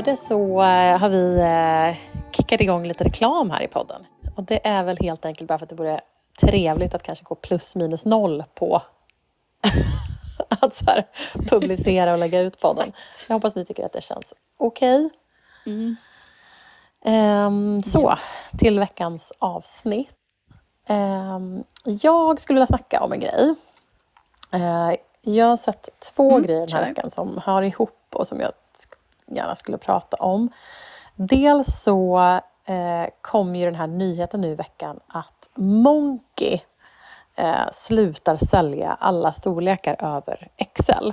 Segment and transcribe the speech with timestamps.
[0.00, 1.96] hörde så eh, har vi eh,
[2.32, 4.06] kickat igång lite reklam här i podden.
[4.36, 6.00] Och det är väl helt enkelt bara för att det vore
[6.40, 8.82] trevligt att kanske gå plus minus noll på
[10.48, 11.06] att så här,
[11.48, 12.92] publicera och lägga ut podden.
[13.28, 15.10] Jag hoppas ni tycker att det känns okej.
[17.04, 18.14] Ehm, så,
[18.58, 20.08] till veckans avsnitt.
[20.86, 23.54] Ehm, jag skulle vilja snacka om en grej.
[24.52, 24.90] Eh,
[25.22, 28.52] jag har sett två grejer den här veckan som hör ihop och som jag
[29.36, 30.48] gärna skulle prata om.
[31.16, 32.18] Dels så
[32.64, 36.60] eh, kom ju den här nyheten nu i veckan att Monkey
[37.36, 41.10] eh, slutar sälja alla storlekar över XL.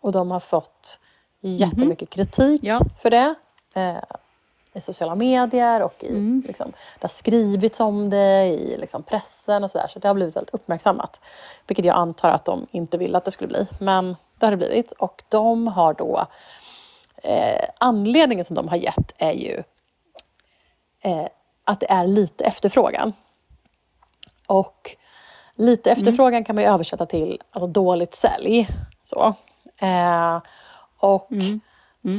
[0.00, 0.98] Och de har fått
[1.40, 2.80] jättemycket kritik Ja.
[3.02, 3.34] för det.
[3.74, 3.96] Eh,
[4.72, 9.70] I sociala medier och i, liksom, det har skrivits om det i liksom, pressen och
[9.70, 9.86] sådär.
[9.88, 11.20] Så det har blivit väldigt uppmärksammat.
[11.66, 13.66] Vilket jag antar att de inte ville att det skulle bli.
[13.80, 14.92] Men det har det blivit.
[14.92, 16.26] Och de har då
[17.22, 19.62] eh, anledningen som de har gett är ju
[21.00, 21.26] eh,
[21.64, 23.12] att det är lite efterfrågan.
[24.46, 24.96] Och
[25.54, 28.68] lite efterfrågan kan man ju översätta till alltså, dåligt sälj.
[29.04, 29.34] Så.
[29.78, 30.40] Eh,
[30.98, 31.28] och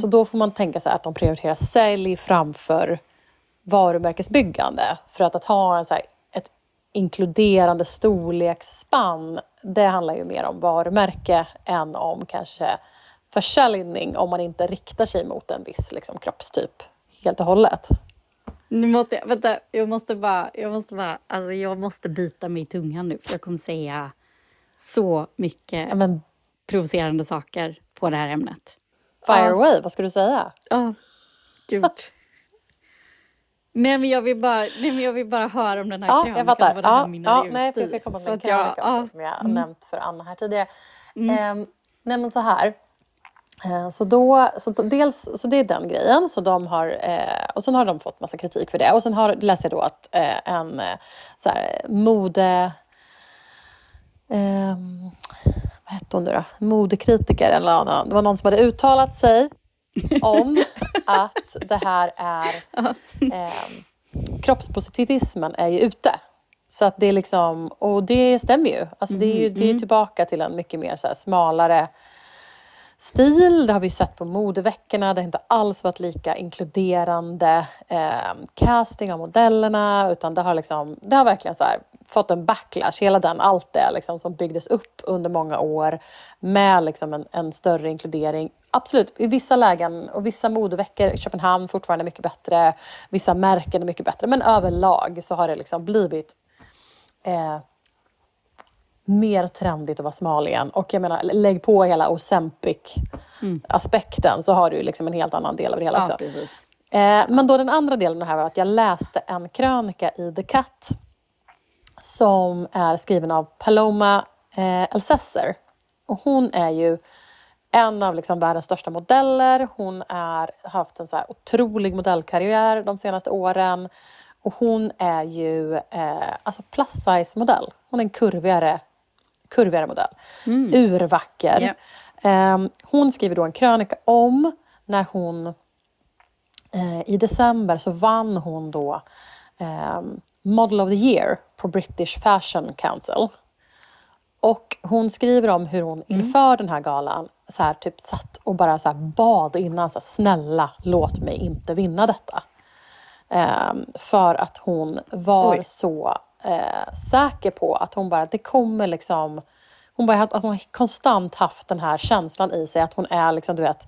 [0.00, 2.98] Så då får man tänka sig att de prioriterar sälj framför
[3.62, 4.98] varumärkesbyggande.
[5.10, 6.50] För att, att ha en, så här, ett
[6.92, 12.78] inkluderande storleksspann, det handlar ju mer om varumärke än om kanske
[13.32, 16.82] försäljning om man inte riktar sig mot en viss liksom, kroppstyp
[17.22, 17.88] helt och hållet.
[18.68, 22.62] Nu måste jag, vänta, jag måste bara, jag måste bara, alltså jag måste bita mig
[22.62, 24.12] i tungan nu för jag kommer säga
[24.78, 26.22] så mycket Ja, Men
[26.66, 28.78] provocerande saker på det här ämnet.
[29.26, 29.50] fire Ja.
[29.52, 30.52] away, vad ska du säga?
[30.70, 30.94] Ja,
[31.68, 31.84] gud.
[33.72, 36.22] nej, men jag vill bara, nej, men jag vill bara höra om den här Ja,
[36.22, 36.36] krönikan.
[36.38, 36.74] jag fattar.
[36.74, 38.74] vad det här Ja, mynnar ja, ut nej, för jag ska komma med en krönika
[38.76, 40.66] ja, som jag har nämnt för Anna här tidigare.
[41.30, 41.66] Ehm,
[42.02, 42.74] nej men så här.
[43.64, 46.28] Eh, Så, då, så dels, så det är den grejen.
[46.28, 48.92] Så de har, eh, och sen har de fått massa kritik för det.
[48.92, 50.96] Och sen har, läser jag då att eh, en eh,
[51.42, 52.72] så här, mode...
[54.30, 55.10] ehm,
[55.84, 56.66] vad hette hon nu då?
[56.66, 58.08] Modekritiker eller annan.
[58.08, 59.50] Det var någon som hade uttalat sig
[60.22, 60.64] om
[61.06, 62.54] att det här är...
[63.32, 63.84] ehm,
[64.42, 66.10] kroppspositivismen är ju ute.
[66.70, 68.86] Så att det är liksom, och det stämmer ju.
[68.98, 71.88] Alltså det är ju det är tillbaka till en mycket mer så här smalare
[73.02, 73.66] stil.
[73.66, 75.14] Det har vi sett på modeveckorna.
[75.14, 80.10] Det har inte alls varit lika inkluderande eh, casting av modellerna.
[80.10, 83.00] Utan det har, liksom, det har verkligen så här, fått en backlash.
[83.00, 85.98] Hela den, allt det liksom, som byggdes upp under många år
[86.40, 88.50] med liksom en, en större inkludering.
[88.70, 92.74] Absolut, i vissa lägen och vissa modeveckor, Köpenhamn fortfarande mycket bättre.
[93.10, 94.26] Vissa märken är mycket bättre.
[94.26, 96.32] Men överlag så har det liksom blivit
[97.24, 97.58] eh,
[99.04, 100.70] mer trendigt att vara smal igen.
[100.70, 105.72] Och jag menar, lägg på hela Ozempic-aspekten så har du liksom en helt annan del
[105.72, 106.16] av det hela Ja, också.
[106.90, 110.08] Eh, men då den andra delen av det här var att jag läste en krönika
[110.08, 110.88] i The Cut
[112.02, 115.54] som är skriven av Paloma eh, Elsesser.
[116.06, 116.98] Och hon är ju
[117.70, 119.68] en av liksom världens största modeller.
[119.76, 123.88] Hon har haft en så här otrolig modellkarriär de senaste åren.
[124.42, 127.72] Och hon är ju eh, alltså plus size modell.
[127.90, 128.80] Hon är en kurvigare,
[129.54, 130.14] kurvigare modell.
[130.72, 131.60] Urvacker.
[131.60, 132.30] Ja.
[132.30, 134.52] Eh, hon skriver då en krönika om
[134.84, 135.46] när hon
[136.72, 139.02] eh, i december så vann hon då
[139.58, 140.00] eh,
[140.42, 143.28] Model of the Year på British Fashion Council.
[144.40, 148.54] Och hon skriver om hur hon inför den här galan så här, typ satt och
[148.54, 152.42] bara så bad innan, så här, snälla låt mig inte vinna detta.
[153.28, 155.64] Ehm, för att hon var Oj.
[155.64, 159.40] så eh, säker på att hon bara, det kommer liksom...
[159.94, 163.32] Hon, bara, att hon har konstant haft den här känslan i sig att hon är
[163.32, 163.86] liksom, du vet,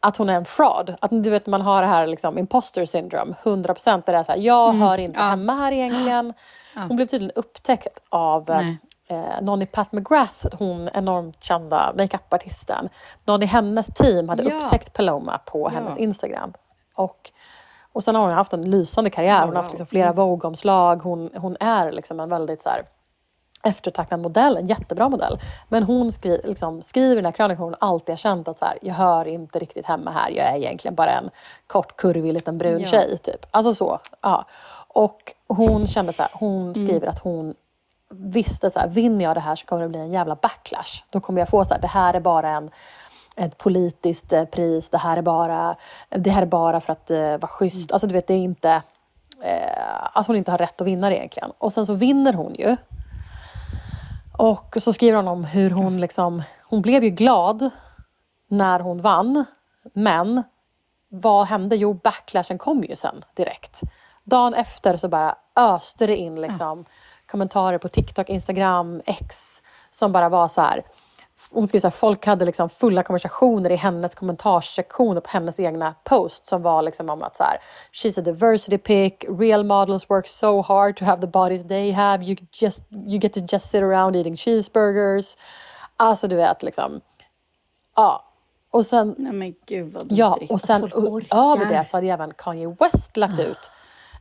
[0.00, 0.96] att hon är en fraud.
[1.00, 4.06] Att du vet, man har det här liksom, imposter syndrome, 100 procent.
[4.06, 5.24] Det är så här, jag hör inte ja.
[5.24, 6.34] hemma här egentligen.
[6.74, 8.50] Hon blev tydligen upptäckt av
[9.08, 12.88] eh, någon i Pat McGrath, hon enormt kända makeupartisten.
[13.24, 14.54] Någon i hennes team hade Ja.
[14.56, 15.68] upptäckt Paloma på Ja.
[15.68, 16.52] hennes Instagram.
[16.94, 17.30] Och,
[17.96, 19.40] och sen har hon haft en lysande karriär.
[19.46, 20.96] Hon har haft liksom flera Vogue-omslag.
[21.02, 22.82] Hon, hon är liksom en väldigt så här,
[23.62, 25.38] eftertraktad modell, en jättebra modell.
[25.68, 28.78] Men hon skri, liksom, skriver den här krönikan hon alltid har känt att så här,
[28.82, 30.30] jag hör inte riktigt hemma här.
[30.30, 31.30] Jag är egentligen bara en
[31.66, 32.86] kort, kurvig liten brun Ja.
[32.86, 33.18] tjej.
[33.18, 33.46] Typ.
[33.50, 33.98] Alltså så.
[34.20, 34.44] Ja.
[34.88, 36.74] Och hon kände så här, hon Mm.
[36.74, 37.54] skriver att hon
[38.10, 41.02] visste så här, vinner jag det här så kommer det bli en jävla backlash.
[41.10, 42.70] Då kommer jag få så här, det här är bara en
[43.36, 45.76] ett politiskt eh, pris, det här är bara,
[46.08, 47.92] det här är bara för att uh, vara schysst.
[47.92, 48.82] Alltså du vet, det är inte
[49.42, 51.52] eh, att hon inte har rätt att vinna det egentligen.
[51.58, 52.76] Och sen så vinner hon ju.
[54.38, 57.70] Och så skriver hon om hur hon liksom, hon blev ju glad
[58.48, 59.44] när hon vann.
[59.92, 60.42] Men
[61.08, 61.76] vad hände?
[61.76, 63.80] Jo, backlashen kom ju sen direkt.
[64.24, 66.84] Dagen efter så bara öste det in liksom
[67.26, 70.82] kommentarer på TikTok, Instagram, X som bara var så här.
[71.56, 75.60] Hon skrev så här, folk hade liksom fulla konversationer i hennes kommentarssektion och på hennes
[75.60, 77.58] egna post som var liksom om att så här,
[77.92, 82.24] she's a diversity pick, real models work so hard to have the bodies they have,
[82.24, 85.36] you, just, you get to just sit around eating cheeseburgers.
[85.96, 87.00] Alltså du vet liksom,
[87.96, 88.22] ja.
[88.70, 92.76] Och sen Nej men gud vad Ja, och sen över det så hade även Kanye
[92.80, 93.70] West lagt ut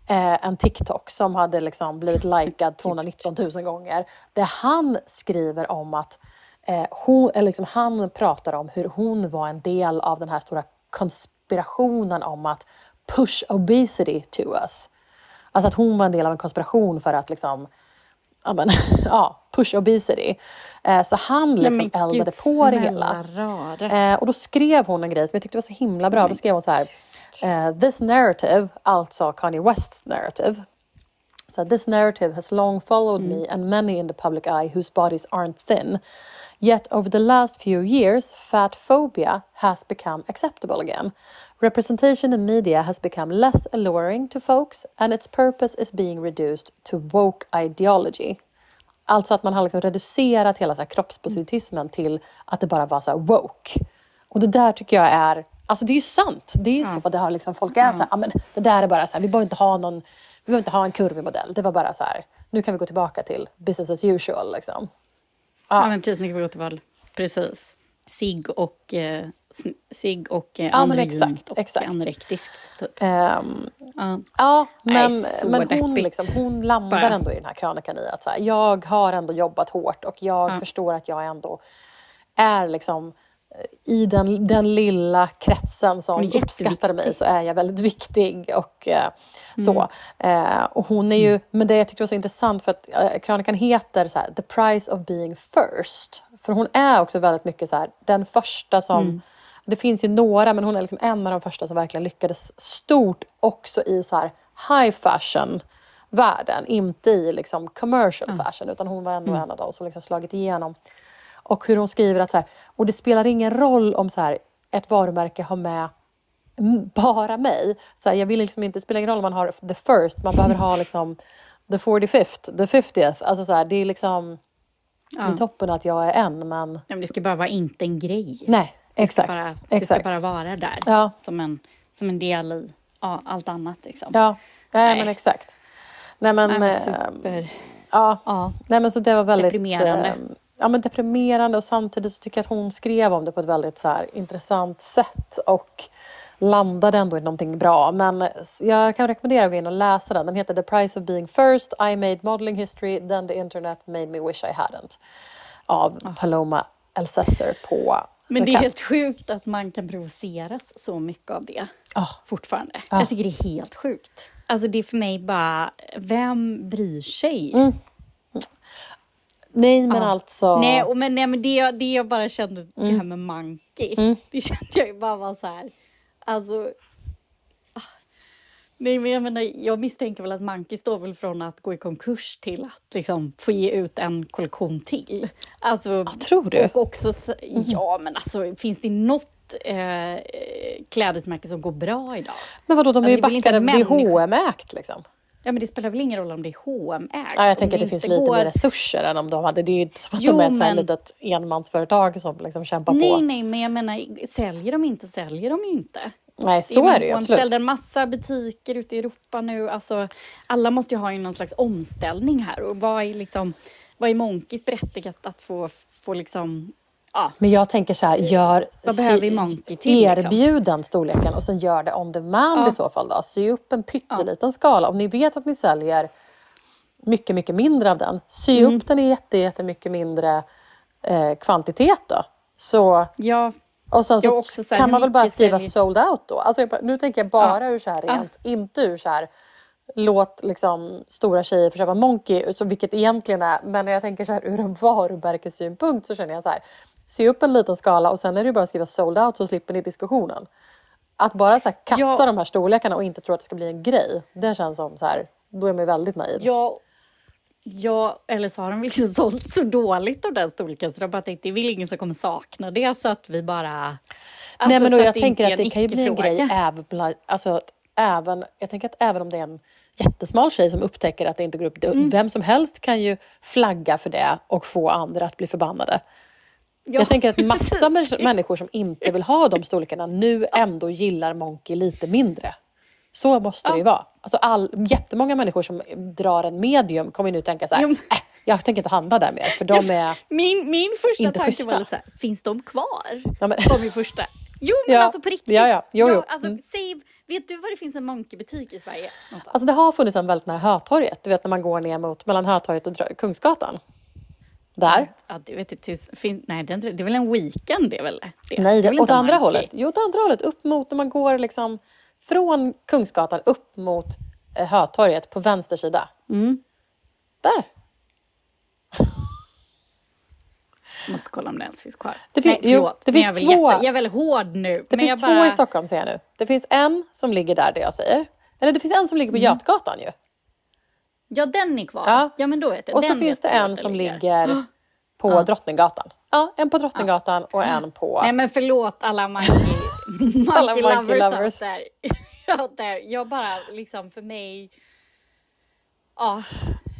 [0.07, 4.05] eh, en TikTok som hade liksom blivit likad 219 000 gånger.
[4.33, 6.19] Där han skriver om att
[6.91, 10.63] hon, eller liksom han pratar om hur hon var en del av den här stora
[10.89, 12.65] konspirationen om att
[13.15, 14.89] push obesity to us.
[15.51, 17.67] Alltså att hon var en del av en konspiration för att liksom
[18.45, 18.69] ja, men,
[19.05, 20.35] ja, push obesity.
[20.83, 23.23] Eh, så han liksom men eldade gud, på det hela.
[24.13, 26.27] Eh, och då skrev hon en grej som jag tyckte var så himla bra.
[26.27, 26.87] Då skrev hon så här.
[27.41, 30.63] eh, this narrative, alltså Kanye Wests narrative.
[31.55, 35.25] So this narrative has long followed me and many in the public eye whose bodies
[35.31, 35.99] aren't thin.
[36.59, 41.11] Yet over the last few years, fat phobia has become acceptable again.
[41.61, 46.71] Representation in media has become less alluring to folks and its purpose is being reduced
[46.83, 48.35] to woke ideology.
[49.05, 52.99] Alltså att man har liksom reducerat hela så här kroppspositivismen till att det bara var
[52.99, 53.79] så woke.
[54.29, 56.53] Och det där tycker jag är, alltså det är ju sant.
[56.55, 58.83] Det är ju så det har liksom, folk är så här, "Ja, men det där
[58.83, 60.01] är bara så här, vi behöver inte ha någon,
[60.45, 61.53] vi behöver inte ha en kurvig modell.
[61.53, 64.87] Det var bara så här, nu kan vi gå tillbaka till business as usual liksom.
[65.69, 66.79] Ja, men precis, nu kan vi gå till val.
[67.15, 67.77] Precis.
[68.07, 69.25] Sig och, eh,
[69.91, 71.87] sig och eh, Ja, exakt, och exakt.
[71.87, 72.79] anorektiskt.
[72.79, 72.91] Typ.
[73.01, 74.19] Ehm, Ja.
[74.37, 77.09] Ja, men, så men hon, liksom, hon landar Bara.
[77.15, 80.15] ändå i den här krönikan i att så här, jag har ändå jobbat hårt och
[80.19, 81.59] jag förstår att jag ändå
[82.35, 83.13] är liksom
[83.85, 88.51] i den, den lilla kretsen som uppskattar mig så är jag väldigt viktig.
[88.55, 89.09] Och, eh,
[89.57, 89.65] Mm.
[89.65, 89.87] så.
[90.19, 93.19] Eh, och hon är ju, men det jag tyckte var så intressant för att eh,
[93.19, 96.23] krönikan heter så här, The price of being first.
[96.41, 99.21] För hon är också väldigt mycket så här, den första som Mm.
[99.65, 102.59] det finns ju några, men hon är liksom en av de första som verkligen lyckades
[102.59, 104.31] stort också i så här
[104.69, 105.61] high fashion
[106.09, 110.01] världen, inte i liksom commercial fashion, utan hon var ändå en av dem som liksom
[110.01, 110.75] slagit igenom.
[111.45, 114.37] Och hur hon skriver att så här, och det spelar ingen roll om så här,
[114.71, 115.89] ett varumärke har med
[116.95, 117.75] bara mig.
[118.03, 120.23] Så här, jag vill liksom inte, det spelar ingen roll om man har the first,
[120.23, 121.15] man behöver ha liksom
[121.71, 123.15] the 45th, the 50th.
[123.23, 124.37] Alltså så här, det är liksom,
[125.09, 127.85] det är toppen att jag är en, men Ja, men det ska bara vara inte
[127.85, 128.37] en grej.
[128.47, 129.27] nej, det ska exakt.
[129.27, 130.01] Bara, det exakt.
[130.01, 130.79] ska bara vara där.
[130.85, 131.11] Ja.
[131.17, 131.59] Som, en,
[131.93, 133.77] som en del i ja, allt annat.
[133.85, 134.11] Liksom.
[134.13, 134.35] Ja,
[134.71, 134.99] nej, Nej.
[134.99, 135.55] men exakt.
[136.19, 137.47] Nej men, Nej, men eh, super.
[137.91, 138.53] ja, Ja.
[138.67, 140.13] nej men så det var väldigt Deprimerande.
[140.57, 143.45] Ja men deprimerande och samtidigt så tycker jag att hon skrev om det på ett
[143.45, 145.83] väldigt så här intressant sätt och
[146.39, 147.91] landade ändå i någonting bra.
[147.91, 148.27] Men
[148.59, 150.25] jag kan rekommendera att gå in och läsa den.
[150.25, 154.07] Den heter The price of being first, I made modeling history, then the internet made
[154.07, 154.97] me wish I hadn't.
[155.65, 161.31] Av Paloma Elsesser på Men det är helt sjukt att man kan provoceras så mycket
[161.31, 162.07] av det Ah.
[162.25, 162.81] fortfarande.
[162.91, 162.99] Ja.
[162.99, 164.31] Jag tycker det är helt sjukt.
[164.47, 167.53] Alltså det är för mig bara, vem bryr sig?
[167.53, 167.73] Mm.
[169.55, 170.03] Nej men Ja.
[170.03, 170.59] alltså.
[170.59, 172.95] Nej, och men, nej, men det, jag- det jag bara kände, det Mm.
[172.95, 173.95] här med monkey,
[174.31, 175.71] det kände jag ju bara var så här,
[176.25, 176.69] alltså...
[177.73, 177.81] ah.
[178.77, 181.77] Nej, men jag menar, jag misstänker väl att Monkey står väl från att gå i
[181.77, 185.29] konkurs till att liksom få ge ut en kollektion till.
[185.59, 186.63] Alltså, tror du?
[186.73, 187.29] Och också, s-
[187.65, 189.75] ja men alltså finns det något eh,
[190.89, 192.33] klädesmärke som går bra idag?
[192.65, 195.03] Men vadå, de är Alltså, ju det backade, det är H&M ägt liksom.
[195.45, 197.77] Ja men det spelar väl ingen roll om det är hm ägt Ja, jag tänker
[197.77, 198.35] att det finns lite går...
[198.35, 199.61] mer resurser än om de hade.
[199.63, 200.75] Det är ju inte som att Jo, de är ett men...
[200.75, 203.19] litet enmansföretag som liksom kämpar Nej, på.
[203.19, 206.11] nej, men jag menar, säljer de inte, säljer de ju inte.
[206.37, 207.53] Nej, så är det ju absolut.
[207.53, 209.69] en massa butiker ute i Europa nu.
[209.69, 210.07] Alltså,
[210.47, 212.61] alla måste ju ha ju någon slags omställning här.
[212.61, 213.53] Och vad är, liksom,
[213.97, 216.73] vad är Monkeys berättigat att få, få liksom...
[217.17, 218.65] Ja, Men jag tänker så här, gör...
[218.83, 220.25] Vad behöver sy- Monkey till, liksom?
[220.25, 222.69] Erbjud den storleken och sen gör det on demand Ja.
[222.69, 223.21] i så fall då.
[223.23, 224.89] Sy upp en pytteliten skala.
[224.89, 226.09] Om ni vet att ni säljer
[226.97, 228.75] mycket, mycket mindre av den, sy Mm.
[228.75, 230.43] upp den i jätte, jättemycket mindre
[231.01, 232.23] eh, kvantitet då.
[232.57, 233.51] Så, ja,
[233.91, 236.39] och sen Ja, så så kan man väl bara skriva säljer- sold out då.
[236.39, 237.69] Alltså, nu tänker jag bara Ja.
[237.71, 238.13] ur så här Ja.
[238.13, 239.27] rent, inte ur så här
[239.95, 244.25] låt liksom stora tjejer få köpa Monkey, så vilket egentligen är, men när jag tänker
[244.25, 246.59] så här ur en varumärkessynpunkt så känner jag så här,
[247.07, 249.37] se upp en liten skala och sen är det ju bara att skriva sold out
[249.37, 250.45] så slipper ni diskussionen.
[251.17, 252.25] Att bara så här katta Ja.
[252.25, 254.97] de här storlekarna och inte tro att det ska bli en grej, det känns som
[254.97, 256.39] så här, då är man väldigt naiv.
[256.41, 256.79] Ja,
[257.63, 261.21] ja, eller så har de liksom sålt så dåligt av den storleken så de bara
[261.21, 263.97] tänkte det är väl ingen som kommer sakna det så att vi bara...
[264.57, 266.85] Alltså, Nej men då jag tänker att det kan ju bli en grej även,
[267.25, 267.61] alltså,
[267.95, 269.59] även, jag tänker att även om det är en
[269.97, 272.09] jättesmal tjej som upptäcker att det inte går upp, Mm.
[272.09, 275.99] vem som helst kan ju flagga för det och få andra att bli förbannade.
[276.85, 278.19] Ja, Jag tänker att massa precis.
[278.23, 282.55] människor- som inte vill ha de storlekarna nu ändå gillar Monkey lite mindre.
[283.11, 284.05] Så måste det ju vara.
[284.21, 285.81] Alltså all, jättemånga människor som
[286.17, 287.89] drar en medium kommer nu tänka så här, Jo.
[287.91, 290.17] äh, jag tänker inte handla där mer för de är...
[290.33, 291.71] Min, min första Inte tanke schyssta.
[291.71, 293.23] var lite så här, finns de kvar?
[293.39, 294.23] Ja, men, var min första.
[294.61, 295.53] Jo men Ja, alltså på riktigt.
[295.53, 295.83] ja, ja.
[295.91, 296.23] Jo, jo.
[296.27, 296.59] alltså, Mm.
[296.59, 296.95] säg,
[297.27, 299.09] vet du var det finns en Monkey-butik i Sverige?
[299.31, 299.53] Någonstans?
[299.53, 302.25] Alltså det har funnits en väldigt nära Hötorget, du vet när man går ner mot
[302.25, 303.79] mellan Hötorget och Kungsgatan.
[304.75, 305.11] Där.
[305.27, 305.89] Ja, det vet.
[306.19, 308.19] Fin, nej, det är väl en weekend det är väl?
[308.49, 308.61] Det.
[308.61, 309.69] Nej, det det, åt inte andra hållet.
[309.73, 310.41] Jo, åt andra hållet.
[310.41, 311.79] Upp mot när man går liksom
[312.27, 314.05] från Kungsgatan upp mot
[314.59, 316.09] eh, Hötorget på vänster sida.
[316.29, 316.63] Mm.
[317.41, 317.63] Där.
[321.11, 322.17] Måste kolla om det ens finns kvar.
[322.31, 323.01] Det fin- nej, jo, förlåt.
[323.05, 324.85] det men finns jag, två- jätte, jag är väl hård nu.
[324.89, 326.19] Det finns två bara, i Stockholm ser jag nu.
[326.37, 328.25] Det finns en som ligger där, det jag säger.
[328.59, 330.11] Eller det finns en som ligger på Götgatan ju.
[331.27, 332.03] Ja, den är kvar.
[332.07, 332.29] Ja.
[332.37, 332.97] Ja, men då vet jag.
[332.97, 334.63] Och så den finns vet det en som ligger
[335.17, 336.09] på Drottninggatan.
[336.31, 338.19] Ja, en på Drottninggatan och en på...
[338.23, 339.55] Nej men förlåt alla monkey,
[340.51, 341.61] Alla monkey lovers lovers.
[343.03, 344.71] Jag bara liksom för mig...
[346.15, 346.43] Ja.